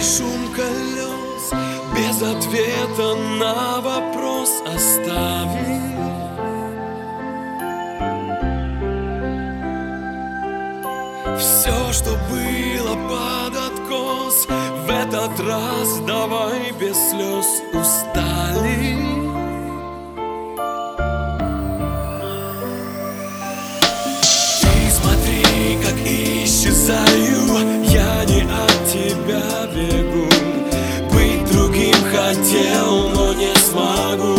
[0.00, 1.52] шум колес
[1.94, 5.80] Без ответа на вопрос оставим.
[11.38, 18.39] Все, что было под откос В этот раз давай без слез устали
[32.30, 34.29] хотел, но не смогу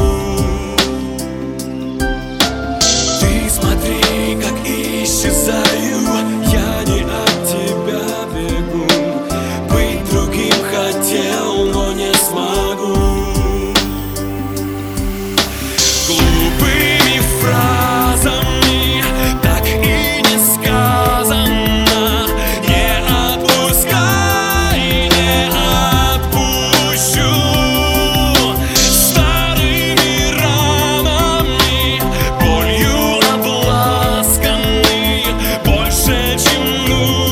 [36.94, 37.31] me.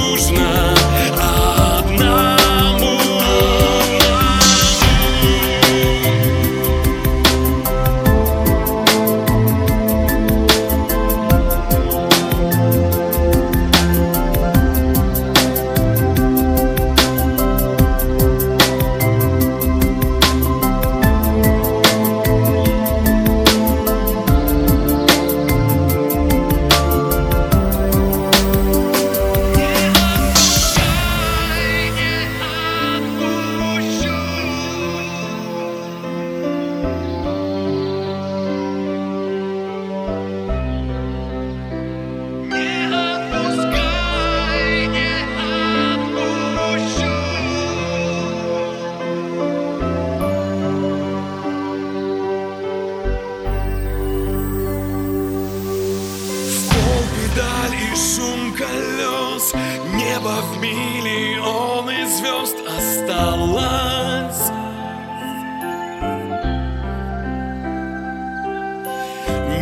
[59.53, 64.51] Небо в миллионы звезд осталось.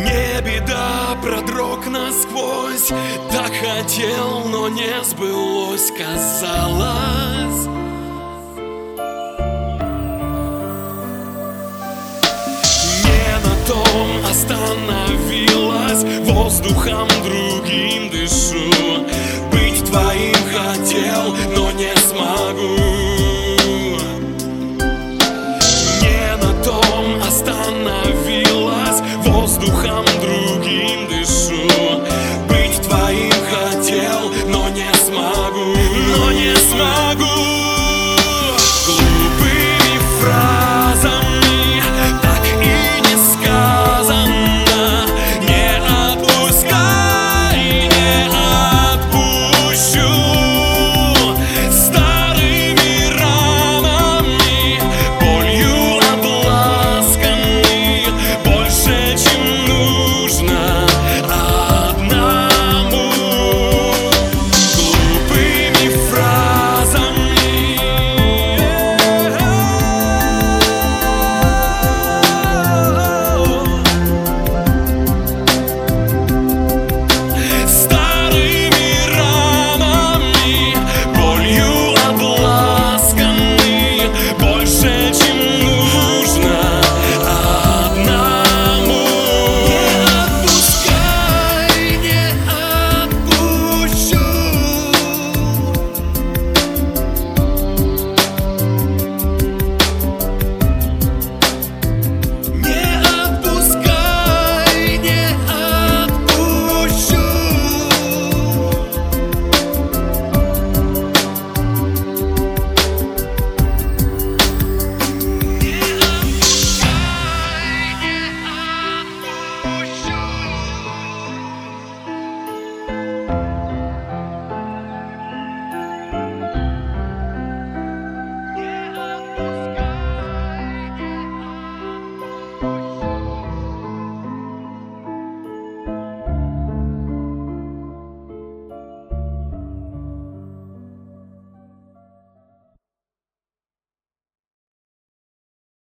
[0.04, 2.88] Не беда, продрог насквозь.
[3.30, 7.66] Так хотел, но не сбылось, казалось.
[13.04, 16.04] Не на том остановилась.
[16.30, 18.77] Воздухом другим дышу
[29.24, 31.08] raz, drugim